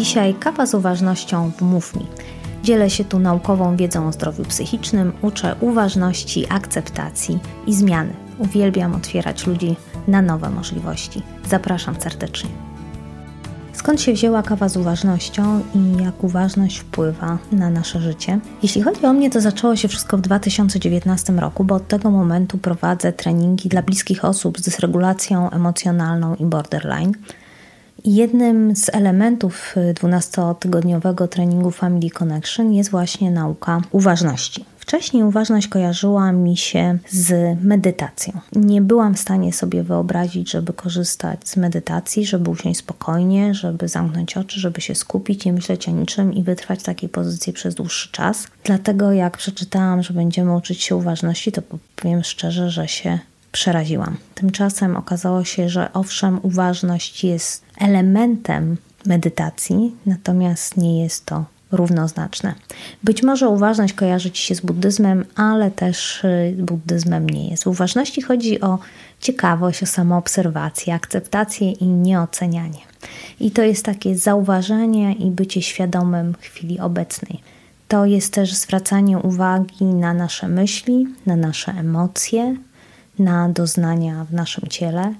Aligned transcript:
Dzisiaj 0.00 0.34
kawa 0.34 0.66
z 0.66 0.74
uważnością 0.74 1.50
w 1.58 1.62
Mów 1.62 1.96
Mi. 1.96 2.06
Dzielę 2.62 2.90
się 2.90 3.04
tu 3.04 3.18
naukową 3.18 3.76
wiedzą 3.76 4.08
o 4.08 4.12
zdrowiu 4.12 4.44
psychicznym, 4.44 5.12
uczę 5.22 5.56
uważności, 5.60 6.46
akceptacji 6.48 7.38
i 7.66 7.74
zmiany. 7.74 8.12
Uwielbiam 8.38 8.94
otwierać 8.94 9.46
ludzi 9.46 9.76
na 10.08 10.22
nowe 10.22 10.50
możliwości. 10.50 11.22
Zapraszam 11.48 12.00
serdecznie. 12.00 12.50
Skąd 13.72 14.00
się 14.00 14.12
wzięła 14.12 14.42
kawa 14.42 14.68
z 14.68 14.76
uważnością 14.76 15.62
i 15.74 16.02
jak 16.02 16.24
uważność 16.24 16.78
wpływa 16.78 17.38
na 17.52 17.70
nasze 17.70 18.00
życie? 18.00 18.40
Jeśli 18.62 18.82
chodzi 18.82 19.06
o 19.06 19.12
mnie, 19.12 19.30
to 19.30 19.40
zaczęło 19.40 19.76
się 19.76 19.88
wszystko 19.88 20.16
w 20.16 20.20
2019 20.20 21.32
roku, 21.32 21.64
bo 21.64 21.74
od 21.74 21.88
tego 21.88 22.10
momentu 22.10 22.58
prowadzę 22.58 23.12
treningi 23.12 23.68
dla 23.68 23.82
bliskich 23.82 24.24
osób 24.24 24.58
z 24.58 24.62
dysregulacją 24.62 25.50
emocjonalną 25.50 26.34
i 26.34 26.44
borderline. 26.44 27.12
Jednym 28.04 28.76
z 28.76 28.88
elementów 28.94 29.74
12-tygodniowego 29.94 31.28
treningu 31.28 31.70
Family 31.70 32.10
Connection 32.10 32.72
jest 32.72 32.90
właśnie 32.90 33.30
nauka 33.30 33.80
uważności. 33.90 34.64
Wcześniej 34.78 35.22
uważność 35.22 35.68
kojarzyła 35.68 36.32
mi 36.32 36.56
się 36.56 36.98
z 37.08 37.58
medytacją. 37.64 38.40
Nie 38.52 38.82
byłam 38.82 39.14
w 39.14 39.20
stanie 39.20 39.52
sobie 39.52 39.82
wyobrazić, 39.82 40.50
żeby 40.50 40.72
korzystać 40.72 41.48
z 41.48 41.56
medytacji, 41.56 42.26
żeby 42.26 42.50
usiąść 42.50 42.78
spokojnie, 42.80 43.54
żeby 43.54 43.88
zamknąć 43.88 44.36
oczy, 44.36 44.60
żeby 44.60 44.80
się 44.80 44.94
skupić, 44.94 45.44
nie 45.44 45.52
myśleć 45.52 45.88
o 45.88 45.90
niczym 45.90 46.34
i 46.34 46.42
wytrwać 46.42 46.80
w 46.80 46.82
takiej 46.82 47.08
pozycji 47.08 47.52
przez 47.52 47.74
dłuższy 47.74 48.12
czas. 48.12 48.46
Dlatego, 48.64 49.12
jak 49.12 49.36
przeczytałam, 49.36 50.02
że 50.02 50.14
będziemy 50.14 50.56
uczyć 50.56 50.82
się 50.82 50.96
uważności, 50.96 51.52
to 51.52 51.62
powiem 51.96 52.24
szczerze, 52.24 52.70
że 52.70 52.88
się 52.88 53.18
przeraziłam. 53.52 54.16
Tymczasem 54.34 54.96
okazało 54.96 55.44
się, 55.44 55.68
że 55.68 55.92
owszem, 55.92 56.40
uważność 56.42 57.24
jest 57.24 57.64
elementem 57.78 58.76
medytacji, 59.06 59.96
natomiast 60.06 60.76
nie 60.76 61.02
jest 61.02 61.26
to 61.26 61.44
równoznaczne. 61.72 62.54
Być 63.04 63.22
może 63.22 63.48
uważność 63.48 63.94
kojarzy 63.94 64.30
Ci 64.30 64.42
się 64.42 64.54
z 64.54 64.60
buddyzmem, 64.60 65.24
ale 65.34 65.70
też 65.70 66.24
y, 66.24 66.54
buddyzmem 66.58 67.30
nie 67.30 67.48
jest. 67.48 67.66
Uważności 67.66 68.22
chodzi 68.22 68.60
o 68.60 68.78
ciekawość, 69.20 69.82
o 69.82 69.86
samoobserwację, 69.86 70.94
akceptację 70.94 71.72
i 71.72 71.86
nieocenianie. 71.86 72.80
I 73.40 73.50
to 73.50 73.62
jest 73.62 73.84
takie 73.84 74.18
zauważenie 74.18 75.12
i 75.12 75.30
bycie 75.30 75.62
świadomym 75.62 76.34
chwili 76.40 76.80
obecnej. 76.80 77.40
To 77.88 78.04
jest 78.04 78.32
też 78.32 78.54
zwracanie 78.54 79.18
uwagi 79.18 79.84
na 79.84 80.14
nasze 80.14 80.48
myśli, 80.48 81.06
na 81.26 81.36
nasze 81.36 81.72
emocje, 81.72 82.56
na 83.20 83.48
doznania 83.48 84.24
w 84.24 84.32
naszym 84.32 84.68
ciele 84.68 85.14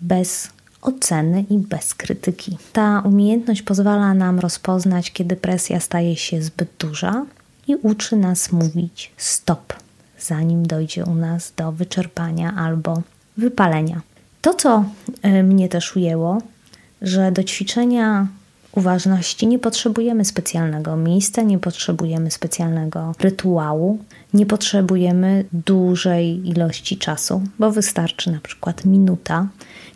bez 0.00 0.50
oceny 0.82 1.44
i 1.50 1.58
bez 1.58 1.94
krytyki. 1.94 2.58
Ta 2.72 3.00
umiejętność 3.00 3.62
pozwala 3.62 4.14
nam 4.14 4.40
rozpoznać, 4.40 5.12
kiedy 5.12 5.36
presja 5.36 5.80
staje 5.80 6.16
się 6.16 6.42
zbyt 6.42 6.68
duża 6.78 7.26
i 7.68 7.76
uczy 7.76 8.16
nas 8.16 8.52
mówić 8.52 9.12
stop, 9.16 9.72
zanim 10.20 10.66
dojdzie 10.66 11.04
u 11.04 11.14
nas 11.14 11.52
do 11.56 11.72
wyczerpania 11.72 12.54
albo 12.56 13.02
wypalenia. 13.36 14.00
To, 14.40 14.54
co 14.54 14.84
e, 15.22 15.42
mnie 15.42 15.68
też 15.68 15.96
ujęło, 15.96 16.42
że 17.02 17.32
do 17.32 17.44
ćwiczenia 17.44 18.26
uważności 18.72 19.46
nie 19.46 19.58
potrzebujemy 19.58 20.24
specjalnego 20.24 20.96
miejsca, 20.96 21.42
nie 21.42 21.58
potrzebujemy 21.58 22.30
specjalnego 22.30 23.14
rytuału, 23.20 23.98
nie 24.34 24.46
potrzebujemy 24.46 25.44
dużej 25.52 26.48
ilości 26.48 26.96
czasu, 26.96 27.42
bo 27.58 27.70
wystarczy 27.70 28.32
na 28.32 28.40
przykład 28.40 28.84
minuta 28.84 29.46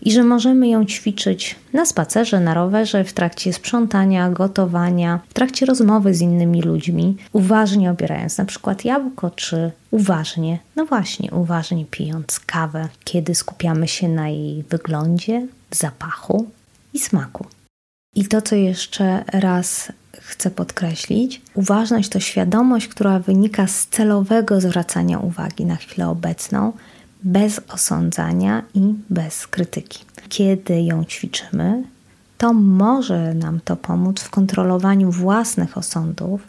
i 0.03 0.13
że 0.13 0.25
możemy 0.25 0.69
ją 0.69 0.85
ćwiczyć 0.85 1.57
na 1.73 1.87
spacerze, 1.87 2.41
na 2.41 2.55
rowerze, 2.55 3.05
w 3.05 3.13
trakcie 3.13 3.53
sprzątania, 3.53 4.31
gotowania, 4.31 5.21
w 5.29 5.35
trakcie 5.35 5.67
rozmowy 5.67 6.15
z 6.15 6.21
innymi 6.21 6.63
ludźmi, 6.63 7.17
uważnie 7.33 7.91
obierając 7.91 8.39
na 8.39 8.45
przykład 8.45 8.85
jabłko, 8.85 9.31
czy 9.31 9.71
uważnie, 9.91 10.59
no 10.77 10.87
właśnie, 10.87 11.31
uważnie 11.31 11.85
pijąc 11.91 12.41
kawę, 12.41 12.89
kiedy 13.05 13.35
skupiamy 13.35 13.89
się 13.89 14.09
na 14.09 14.29
jej 14.29 14.63
wyglądzie, 14.63 15.47
zapachu 15.71 16.47
i 16.95 16.99
smaku. 16.99 17.47
I 18.17 18.25
to, 18.25 18.43
co 18.43 18.57
jeszcze 18.57 19.25
raz 19.33 19.93
chcę 20.13 20.51
podkreślić, 20.51 21.43
uważność 21.55 22.09
to 22.09 22.21
świadomość, 22.21 22.89
która 22.89 23.19
wynika 23.19 23.67
z 23.67 23.87
celowego 23.87 24.61
zwracania 24.61 25.19
uwagi 25.19 25.65
na 25.65 25.77
chwilę 25.77 26.09
obecną, 26.09 26.73
bez 27.23 27.61
osądzania 27.69 28.63
i 28.75 28.95
bez 29.11 29.47
krytyki. 29.47 30.05
Kiedy 30.29 30.83
ją 30.83 31.05
ćwiczymy, 31.05 31.83
to 32.39 32.53
może 32.53 33.35
nam 33.35 33.61
to 33.65 33.77
pomóc 33.77 34.21
w 34.23 34.31
kontrolowaniu 34.31 35.11
własnych 35.11 35.79
osądów 35.79 36.41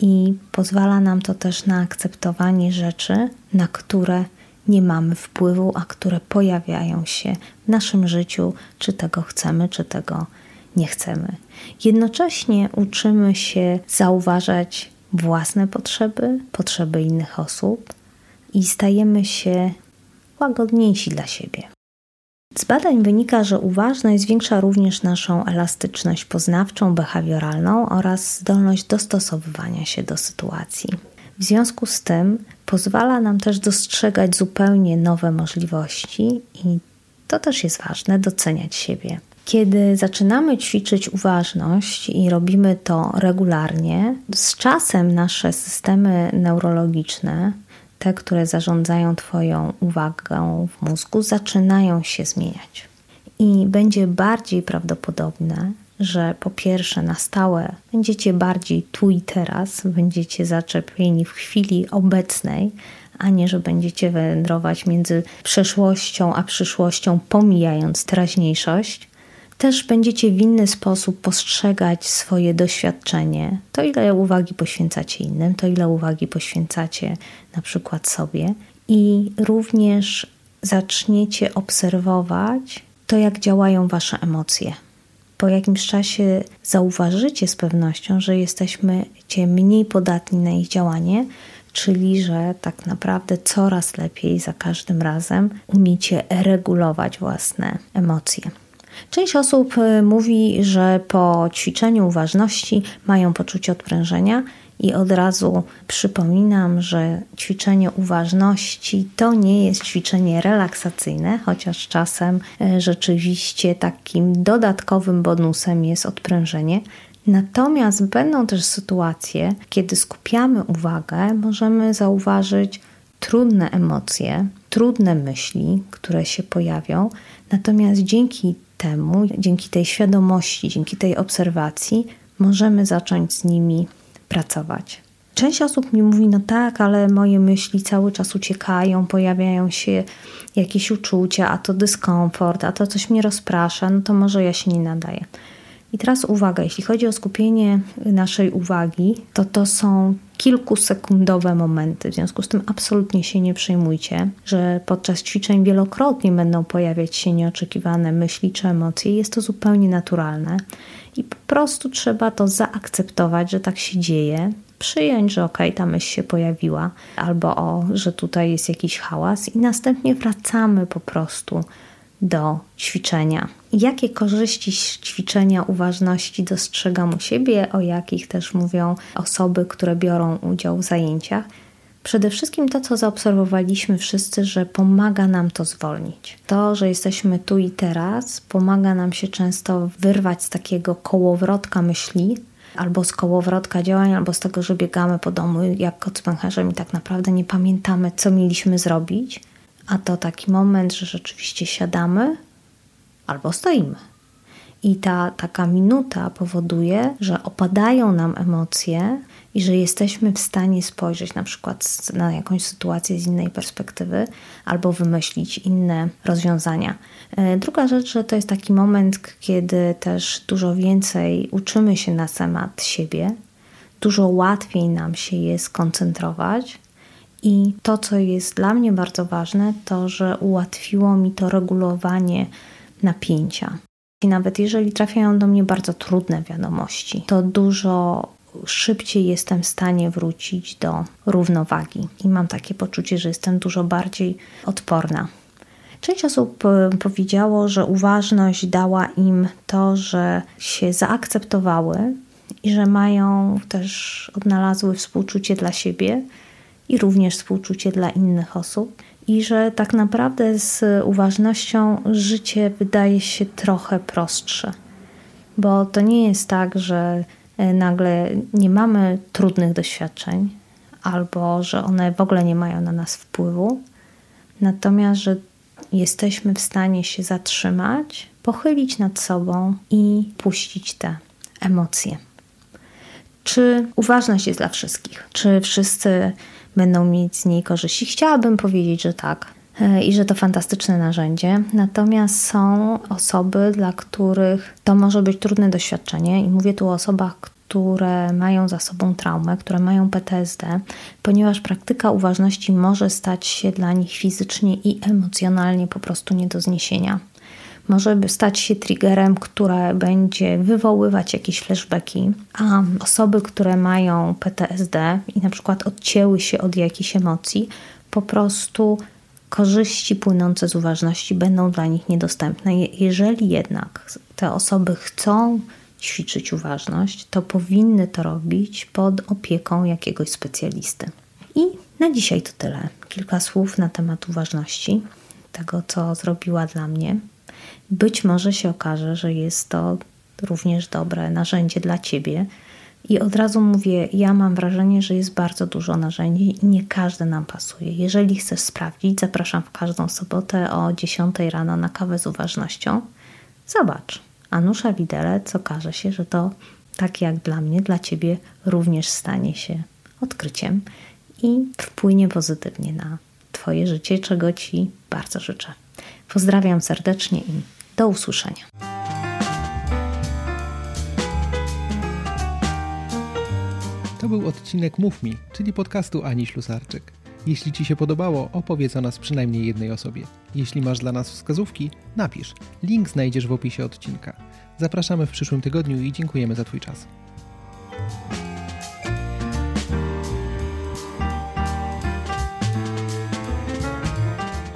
i 0.00 0.34
pozwala 0.52 1.00
nam 1.00 1.22
to 1.22 1.34
też 1.34 1.66
na 1.66 1.80
akceptowanie 1.80 2.72
rzeczy, 2.72 3.28
na 3.52 3.68
które 3.68 4.24
nie 4.68 4.82
mamy 4.82 5.14
wpływu, 5.14 5.72
a 5.74 5.80
które 5.80 6.20
pojawiają 6.20 7.04
się 7.04 7.36
w 7.66 7.68
naszym 7.68 8.08
życiu, 8.08 8.54
czy 8.78 8.92
tego 8.92 9.22
chcemy, 9.22 9.68
czy 9.68 9.84
tego 9.84 10.14
nie 10.16 10.43
chcemy. 10.86 11.36
Jednocześnie 11.84 12.68
uczymy 12.76 13.34
się 13.34 13.78
zauważać 13.88 14.90
własne 15.12 15.68
potrzeby, 15.68 16.38
potrzeby 16.52 17.02
innych 17.02 17.38
osób 17.38 17.94
i 18.54 18.64
stajemy 18.64 19.24
się 19.24 19.72
łagodniejsi 20.40 21.10
dla 21.10 21.26
siebie. 21.26 21.62
Z 22.58 22.64
badań 22.64 23.02
wynika, 23.02 23.44
że 23.44 23.58
uważność 23.58 24.22
zwiększa 24.22 24.60
również 24.60 25.02
naszą 25.02 25.44
elastyczność 25.44 26.24
poznawczą, 26.24 26.94
behawioralną 26.94 27.88
oraz 27.88 28.38
zdolność 28.38 28.84
dostosowywania 28.84 29.84
się 29.84 30.02
do 30.02 30.16
sytuacji. 30.16 30.90
W 31.38 31.44
związku 31.44 31.86
z 31.86 32.02
tym 32.02 32.44
pozwala 32.66 33.20
nam 33.20 33.40
też 33.40 33.58
dostrzegać 33.58 34.36
zupełnie 34.36 34.96
nowe 34.96 35.32
możliwości 35.32 36.40
i 36.64 36.78
to 37.28 37.38
też 37.38 37.64
jest 37.64 37.82
ważne 37.82 38.18
doceniać 38.18 38.74
siebie. 38.74 39.20
Kiedy 39.44 39.96
zaczynamy 39.96 40.58
ćwiczyć 40.58 41.08
uważność 41.08 42.08
i 42.08 42.30
robimy 42.30 42.76
to 42.84 43.12
regularnie, 43.14 44.14
z 44.34 44.56
czasem 44.56 45.14
nasze 45.14 45.52
systemy 45.52 46.30
neurologiczne, 46.32 47.52
te, 47.98 48.14
które 48.14 48.46
zarządzają 48.46 49.16
Twoją 49.16 49.72
uwagą 49.80 50.68
w 50.68 50.90
mózgu, 50.90 51.22
zaczynają 51.22 52.02
się 52.02 52.24
zmieniać. 52.24 52.88
I 53.38 53.66
będzie 53.66 54.06
bardziej 54.06 54.62
prawdopodobne, 54.62 55.72
że 56.00 56.34
po 56.40 56.50
pierwsze 56.50 57.02
na 57.02 57.14
stałe 57.14 57.74
będziecie 57.92 58.32
bardziej 58.32 58.82
tu 58.82 59.10
i 59.10 59.20
teraz, 59.20 59.82
będziecie 59.84 60.46
zaczepieni 60.46 61.24
w 61.24 61.30
chwili 61.30 61.90
obecnej, 61.90 62.70
a 63.18 63.28
nie, 63.28 63.48
że 63.48 63.60
będziecie 63.60 64.10
wędrować 64.10 64.86
między 64.86 65.22
przeszłością 65.42 66.34
a 66.34 66.42
przyszłością, 66.42 67.18
pomijając 67.28 68.04
teraźniejszość 68.04 69.08
też 69.58 69.84
będziecie 69.84 70.30
w 70.30 70.40
inny 70.40 70.66
sposób 70.66 71.20
postrzegać 71.20 72.06
swoje 72.06 72.54
doświadczenie. 72.54 73.58
To, 73.72 73.82
ile 73.82 74.14
uwagi 74.14 74.54
poświęcacie 74.54 75.24
innym, 75.24 75.54
to 75.54 75.66
ile 75.66 75.88
uwagi 75.88 76.26
poświęcacie 76.26 77.16
na 77.56 77.62
przykład 77.62 78.08
sobie, 78.08 78.54
i 78.88 79.32
również 79.38 80.26
zaczniecie 80.62 81.54
obserwować 81.54 82.82
to, 83.06 83.16
jak 83.16 83.38
działają 83.38 83.88
wasze 83.88 84.18
emocje. 84.22 84.72
Po 85.38 85.48
jakimś 85.48 85.86
czasie 85.86 86.44
zauważycie 86.62 87.48
z 87.48 87.56
pewnością, 87.56 88.20
że 88.20 88.38
jesteśmy 88.38 89.04
mniej 89.46 89.84
podatni 89.84 90.38
na 90.38 90.50
ich 90.50 90.68
działanie, 90.68 91.26
czyli 91.72 92.22
że 92.22 92.54
tak 92.60 92.86
naprawdę 92.86 93.38
coraz 93.38 93.96
lepiej 93.96 94.38
za 94.38 94.52
każdym 94.52 95.02
razem 95.02 95.50
umiecie 95.66 96.22
regulować 96.30 97.18
własne 97.18 97.78
emocje. 97.94 98.50
Część 99.10 99.36
osób 99.36 99.78
y, 99.78 100.02
mówi, 100.02 100.64
że 100.64 101.00
po 101.08 101.48
ćwiczeniu 101.52 102.06
uważności 102.06 102.82
mają 103.06 103.32
poczucie 103.32 103.72
odprężenia. 103.72 104.42
I 104.80 104.94
od 104.94 105.10
razu 105.10 105.62
przypominam, 105.86 106.82
że 106.82 107.20
ćwiczenie 107.38 107.90
uważności 107.90 109.08
to 109.16 109.34
nie 109.34 109.66
jest 109.66 109.84
ćwiczenie 109.84 110.40
relaksacyjne, 110.40 111.38
chociaż 111.38 111.88
czasem 111.88 112.40
y, 112.60 112.80
rzeczywiście 112.80 113.74
takim 113.74 114.42
dodatkowym 114.42 115.22
bonusem 115.22 115.84
jest 115.84 116.06
odprężenie. 116.06 116.80
Natomiast 117.26 118.06
będą 118.06 118.46
też 118.46 118.64
sytuacje, 118.64 119.54
kiedy 119.68 119.96
skupiamy 119.96 120.64
uwagę, 120.64 121.34
możemy 121.34 121.94
zauważyć 121.94 122.80
trudne 123.20 123.70
emocje, 123.70 124.46
trudne 124.70 125.14
myśli, 125.14 125.82
które 125.90 126.24
się 126.24 126.42
pojawią. 126.42 127.10
Natomiast 127.52 128.00
dzięki 128.00 128.54
temu, 128.84 129.26
dzięki 129.38 129.68
tej 129.68 129.84
świadomości, 129.84 130.68
dzięki 130.68 130.96
tej 130.96 131.16
obserwacji, 131.16 132.06
możemy 132.38 132.86
zacząć 132.86 133.32
z 133.32 133.44
nimi 133.44 133.86
pracować. 134.28 135.02
Część 135.34 135.62
osób 135.62 135.92
mi 135.92 136.02
mówi: 136.02 136.28
No 136.28 136.40
tak, 136.46 136.80
ale 136.80 137.08
moje 137.08 137.40
myśli 137.40 137.82
cały 137.82 138.12
czas 138.12 138.34
uciekają, 138.34 139.06
pojawiają 139.06 139.70
się 139.70 140.04
jakieś 140.56 140.90
uczucia, 140.90 141.50
a 141.50 141.58
to 141.58 141.74
dyskomfort, 141.74 142.64
a 142.64 142.72
to 142.72 142.86
coś 142.86 143.10
mnie 143.10 143.22
rozprasza, 143.22 143.90
no 143.90 144.00
to 144.00 144.14
może 144.14 144.44
ja 144.44 144.52
się 144.52 144.70
nie 144.70 144.80
nadaję. 144.80 145.24
I 145.94 145.98
teraz 145.98 146.24
uwaga, 146.24 146.62
jeśli 146.62 146.84
chodzi 146.84 147.06
o 147.06 147.12
skupienie 147.12 147.78
naszej 148.06 148.50
uwagi, 148.50 149.14
to 149.32 149.44
to 149.44 149.66
są 149.66 150.14
kilkusekundowe 150.36 151.54
momenty. 151.54 152.10
W 152.10 152.14
związku 152.14 152.42
z 152.42 152.48
tym 152.48 152.62
absolutnie 152.66 153.24
się 153.24 153.40
nie 153.40 153.54
przejmujcie, 153.54 154.28
że 154.44 154.80
podczas 154.86 155.22
ćwiczeń 155.22 155.64
wielokrotnie 155.64 156.32
będą 156.32 156.64
pojawiać 156.64 157.16
się 157.16 157.32
nieoczekiwane 157.32 158.12
myśli 158.12 158.52
czy 158.52 158.68
emocje. 158.68 159.16
Jest 159.16 159.32
to 159.32 159.40
zupełnie 159.40 159.88
naturalne 159.88 160.56
i 161.16 161.24
po 161.24 161.36
prostu 161.46 161.88
trzeba 161.90 162.30
to 162.30 162.48
zaakceptować, 162.48 163.50
że 163.50 163.60
tak 163.60 163.78
się 163.78 163.98
dzieje. 163.98 164.52
Przyjąć, 164.78 165.32
że 165.32 165.44
okej, 165.44 165.68
okay, 165.68 165.76
ta 165.76 165.86
myśl 165.86 166.06
się 166.06 166.22
pojawiła, 166.22 166.90
albo 167.16 167.56
o, 167.56 167.84
że 167.92 168.12
tutaj 168.12 168.50
jest 168.50 168.68
jakiś 168.68 168.98
hałas, 168.98 169.48
i 169.48 169.58
następnie 169.58 170.14
wracamy 170.14 170.86
po 170.86 171.00
prostu 171.00 171.64
do 172.24 172.58
ćwiczenia. 172.78 173.48
Jakie 173.72 174.08
korzyści 174.08 174.72
ćwiczenia 175.02 175.62
uważności 175.62 176.42
dostrzegam 176.42 177.14
u 177.14 177.20
siebie, 177.20 177.72
o 177.72 177.80
jakich 177.80 178.28
też 178.28 178.54
mówią 178.54 178.94
osoby, 179.14 179.66
które 179.66 179.96
biorą 179.96 180.36
udział 180.36 180.78
w 180.78 180.82
zajęciach? 180.82 181.44
Przede 182.02 182.30
wszystkim 182.30 182.68
to, 182.68 182.80
co 182.80 182.96
zaobserwowaliśmy 182.96 183.98
wszyscy, 183.98 184.44
że 184.44 184.66
pomaga 184.66 185.26
nam 185.26 185.50
to 185.50 185.64
zwolnić. 185.64 186.38
To, 186.46 186.74
że 186.74 186.88
jesteśmy 186.88 187.38
tu 187.38 187.58
i 187.58 187.70
teraz, 187.70 188.40
pomaga 188.40 188.94
nam 188.94 189.12
się 189.12 189.28
często 189.28 189.90
wyrwać 189.98 190.42
z 190.42 190.48
takiego 190.48 190.94
kołowrotka 190.94 191.82
myśli, 191.82 192.36
albo 192.76 193.04
z 193.04 193.12
kołowrotka 193.12 193.82
działań, 193.82 194.14
albo 194.14 194.32
z 194.32 194.40
tego, 194.40 194.62
że 194.62 194.74
biegamy 194.74 195.18
po 195.18 195.30
domu 195.30 195.62
jak 195.62 195.98
kot 195.98 196.18
z 196.18 196.22
pęcherzem 196.22 196.70
i 196.70 196.74
tak 196.74 196.92
naprawdę 196.92 197.32
nie 197.32 197.44
pamiętamy, 197.44 198.12
co 198.16 198.30
mieliśmy 198.30 198.78
zrobić 198.78 199.40
a 199.86 199.98
to 199.98 200.16
taki 200.16 200.50
moment, 200.50 200.94
że 200.94 201.06
rzeczywiście 201.06 201.66
siadamy 201.66 202.36
albo 203.26 203.52
stoimy. 203.52 203.94
I 204.82 204.96
ta 204.96 205.30
taka 205.30 205.66
minuta 205.66 206.30
powoduje, 206.30 207.16
że 207.20 207.42
opadają 207.42 208.12
nam 208.12 208.34
emocje 208.38 209.20
i 209.54 209.62
że 209.62 209.76
jesteśmy 209.76 210.32
w 210.32 210.38
stanie 210.38 210.82
spojrzeć 210.82 211.34
na 211.34 211.42
przykład 211.42 212.12
na 212.14 212.32
jakąś 212.32 212.62
sytuację 212.62 213.18
z 213.18 213.26
innej 213.26 213.50
perspektywy 213.50 214.26
albo 214.64 214.92
wymyślić 214.92 215.58
inne 215.58 216.08
rozwiązania. 216.24 216.94
E, 217.36 217.56
druga 217.56 217.88
rzecz, 217.88 218.12
że 218.12 218.24
to 218.24 218.36
jest 218.36 218.48
taki 218.48 218.72
moment, 218.72 219.18
kiedy 219.40 219.94
też 220.00 220.44
dużo 220.48 220.74
więcej 220.74 221.48
uczymy 221.50 221.96
się 221.96 222.14
na 222.14 222.28
temat 222.28 222.82
siebie, 222.82 223.34
dużo 224.00 224.28
łatwiej 224.28 224.88
nam 224.88 225.14
się 225.14 225.36
je 225.36 225.58
skoncentrować 225.58 226.78
i 227.44 227.74
to, 227.82 227.98
co 227.98 228.16
jest 228.16 228.56
dla 228.56 228.74
mnie 228.74 228.92
bardzo 228.92 229.24
ważne, 229.24 229.72
to, 229.84 230.08
że 230.08 230.38
ułatwiło 230.38 231.16
mi 231.16 231.30
to 231.30 231.48
regulowanie 231.48 232.46
napięcia. 233.02 233.78
I 234.22 234.28
nawet 234.28 234.58
jeżeli 234.58 234.92
trafiają 234.92 235.38
do 235.38 235.46
mnie 235.46 235.64
bardzo 235.64 235.92
trudne 235.92 236.42
wiadomości, 236.42 237.24
to 237.26 237.42
dużo 237.42 238.28
szybciej 238.66 239.26
jestem 239.26 239.62
w 239.62 239.66
stanie 239.66 240.10
wrócić 240.10 240.74
do 240.74 241.04
równowagi 241.26 242.08
i 242.24 242.28
mam 242.28 242.48
takie 242.48 242.74
poczucie, 242.74 243.18
że 243.18 243.28
jestem 243.28 243.58
dużo 243.58 243.84
bardziej 243.84 244.36
odporna. 244.66 245.28
Część 246.00 246.24
osób 246.24 246.64
e, 246.64 246.90
powiedziało, 246.98 247.68
że 247.68 247.84
uważność 247.84 248.66
dała 248.66 249.06
im 249.06 249.48
to, 249.66 249.96
że 249.96 250.42
się 250.58 250.92
zaakceptowały 250.92 251.98
i 252.62 252.72
że 252.72 252.86
mają 252.86 253.58
też 253.68 254.30
odnalazły 254.36 254.94
współczucie 254.94 255.56
dla 255.56 255.72
siebie, 255.72 256.22
i 256.88 256.98
również 256.98 257.36
współczucie 257.36 257.92
dla 257.92 258.10
innych 258.10 258.56
osób. 258.56 259.02
I 259.26 259.44
że 259.44 259.72
tak 259.72 259.92
naprawdę 259.92 260.58
z 260.58 261.04
uważnością 261.04 262.02
życie 262.12 262.70
wydaje 262.78 263.20
się 263.20 263.46
trochę 263.46 263.98
prostsze, 263.98 264.72
bo 265.58 265.86
to 265.86 266.00
nie 266.00 266.28
jest 266.28 266.48
tak, 266.48 266.78
że 266.78 267.24
e, 267.56 267.74
nagle 267.74 268.30
nie 268.54 268.70
mamy 268.70 269.18
trudnych 269.32 269.72
doświadczeń 269.72 270.50
albo 271.02 271.62
że 271.62 271.84
one 271.84 272.12
w 272.12 272.20
ogóle 272.20 272.44
nie 272.44 272.54
mają 272.54 272.80
na 272.80 272.92
nas 272.92 273.16
wpływu, 273.16 273.80
natomiast 274.60 275.20
że 275.20 275.36
jesteśmy 275.92 276.54
w 276.54 276.60
stanie 276.60 277.04
się 277.04 277.22
zatrzymać, 277.22 278.28
pochylić 278.42 278.98
nad 278.98 279.18
sobą 279.18 279.74
i 279.90 280.32
puścić 280.38 280.94
te 280.94 281.16
emocje. 281.60 282.16
Czy 283.44 283.86
uważność 283.96 284.46
jest 284.46 284.60
dla 284.60 284.68
wszystkich? 284.68 285.28
Czy 285.32 285.60
wszyscy 285.60 286.32
będą 286.76 287.04
mieć 287.04 287.36
z 287.36 287.44
niej 287.44 287.62
korzyści. 287.62 288.06
Chciałabym 288.06 288.56
powiedzieć, 288.56 289.02
że 289.02 289.14
tak 289.14 289.46
e, 289.80 290.04
i 290.04 290.12
że 290.12 290.24
to 290.24 290.34
fantastyczne 290.34 290.98
narzędzie. 290.98 291.62
Natomiast 291.72 292.46
są 292.46 292.98
osoby, 293.08 293.72
dla 293.74 293.92
których 293.92 294.74
to 294.84 294.94
może 294.94 295.22
być 295.22 295.38
trudne 295.38 295.68
doświadczenie, 295.68 296.44
i 296.44 296.48
mówię 296.48 296.74
tu 296.74 296.88
o 296.88 296.92
osobach, 296.92 297.36
które 297.40 298.32
mają 298.32 298.68
za 298.68 298.78
sobą 298.78 299.14
traumę, 299.14 299.56
które 299.56 299.78
mają 299.78 300.10
PTSD, 300.10 300.80
ponieważ 301.22 301.60
praktyka 301.60 302.10
uważności 302.10 302.72
może 302.72 303.10
stać 303.10 303.46
się 303.46 303.72
dla 303.72 303.92
nich 303.92 304.12
fizycznie 304.12 304.74
i 304.74 305.00
emocjonalnie 305.02 305.86
po 305.86 306.00
prostu 306.00 306.34
nie 306.34 306.46
do 306.46 306.60
zniesienia 306.60 307.20
może 307.88 308.20
stać 308.26 308.58
się 308.58 308.76
triggerem, 308.76 309.34
które 309.34 309.94
będzie 309.94 310.58
wywoływać 310.58 311.32
jakieś 311.32 311.60
flashbacki, 311.60 312.32
a 312.52 312.82
osoby, 313.00 313.42
które 313.42 313.76
mają 313.76 314.34
PTSD 314.40 315.18
i 315.34 315.40
na 315.40 315.50
przykład 315.50 315.86
odcięły 315.86 316.40
się 316.40 316.58
od 316.58 316.76
jakichś 316.76 317.16
emocji, 317.16 317.68
po 318.10 318.22
prostu 318.22 318.98
korzyści 319.48 320.16
płynące 320.16 320.68
z 320.68 320.74
uważności 320.74 321.34
będą 321.34 321.70
dla 321.70 321.86
nich 321.86 322.08
niedostępne. 322.08 322.76
Jeżeli 322.84 323.48
jednak 323.48 324.18
te 324.36 324.52
osoby 324.52 324.96
chcą 324.96 325.60
ćwiczyć 326.00 326.52
uważność, 326.52 327.26
to 327.30 327.42
powinny 327.42 328.08
to 328.08 328.22
robić 328.22 328.86
pod 328.86 329.32
opieką 329.32 329.84
jakiegoś 329.84 330.30
specjalisty. 330.30 331.10
I 331.54 331.60
na 332.00 332.12
dzisiaj 332.12 332.42
to 332.42 332.52
tyle. 332.58 332.88
Kilka 333.08 333.40
słów 333.40 333.78
na 333.78 333.88
temat 333.88 334.28
uważności, 334.28 335.02
tego 335.52 335.82
co 335.88 336.14
zrobiła 336.14 336.66
dla 336.66 336.88
mnie 336.88 337.16
być 337.90 338.24
może 338.24 338.52
się 338.52 338.70
okaże, 338.70 339.16
że 339.16 339.32
jest 339.32 339.68
to 339.68 339.98
również 340.42 340.88
dobre 340.88 341.30
narzędzie 341.30 341.80
dla 341.80 341.98
ciebie. 341.98 342.46
I 343.08 343.18
od 343.20 343.36
razu 343.36 343.60
mówię, 343.60 344.08
ja 344.12 344.34
mam 344.34 344.54
wrażenie, 344.54 345.02
że 345.02 345.14
jest 345.14 345.34
bardzo 345.34 345.66
dużo 345.66 345.96
narzędzi 345.96 346.64
i 346.64 346.66
nie 346.66 346.84
każde 346.84 347.24
nam 347.24 347.44
pasuje. 347.44 347.92
Jeżeli 347.92 348.36
chcesz 348.36 348.60
sprawdzić, 348.60 349.20
zapraszam 349.20 349.62
w 349.62 349.70
każdą 349.70 350.08
sobotę 350.08 350.72
o 350.72 350.92
10 350.92 351.36
rano 351.50 351.76
na 351.76 351.88
kawę 351.88 352.18
z 352.18 352.26
uważnością. 352.26 353.00
Zobacz, 353.66 354.22
Anusza 354.50 354.92
Widelec 354.92 355.56
okaże 355.56 355.92
się, 355.92 356.12
że 356.12 356.26
to 356.26 356.50
tak 356.96 357.20
jak 357.20 357.36
dla 357.36 357.60
mnie, 357.60 357.80
dla 357.80 357.98
ciebie 357.98 358.36
również 358.66 359.08
stanie 359.08 359.54
się 359.54 359.82
odkryciem 360.20 360.80
i 361.42 361.58
wpłynie 361.78 362.28
pozytywnie 362.28 362.92
na 362.92 363.18
Twoje 363.52 363.86
życie, 363.86 364.18
czego 364.18 364.52
Ci 364.52 364.90
bardzo 365.10 365.40
życzę. 365.40 365.83
Pozdrawiam 366.28 366.80
serdecznie 366.80 367.38
i 367.38 367.60
do 367.96 368.08
usłyszenia. 368.08 368.64
To 374.20 374.28
był 374.28 374.48
odcinek 374.48 374.98
Mów 374.98 375.22
Mi, 375.22 375.36
czyli 375.52 375.72
podcastu 375.72 376.24
Ani 376.24 376.46
Ślusarczyk. 376.46 377.12
Jeśli 377.46 377.72
Ci 377.72 377.84
się 377.84 377.96
podobało, 377.96 378.48
opowiedz 378.52 378.96
o 378.96 379.00
nas 379.00 379.18
przynajmniej 379.18 379.66
jednej 379.66 379.90
osobie. 379.90 380.22
Jeśli 380.54 380.82
masz 380.82 380.98
dla 380.98 381.12
nas 381.12 381.30
wskazówki, 381.30 381.90
napisz. 382.16 382.54
Link 382.82 383.08
znajdziesz 383.08 383.46
w 383.46 383.52
opisie 383.52 383.84
odcinka. 383.84 384.36
Zapraszamy 384.78 385.26
w 385.26 385.30
przyszłym 385.30 385.60
tygodniu 385.60 386.02
i 386.02 386.12
dziękujemy 386.12 386.54
za 386.54 386.64
Twój 386.64 386.80
czas. 386.80 387.06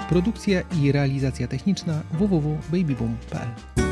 Produkcja 0.08 0.62
i 0.82 0.92
realizacja 0.92 1.48
techniczna 1.48 2.02
www.babyboom.pl 2.12 3.87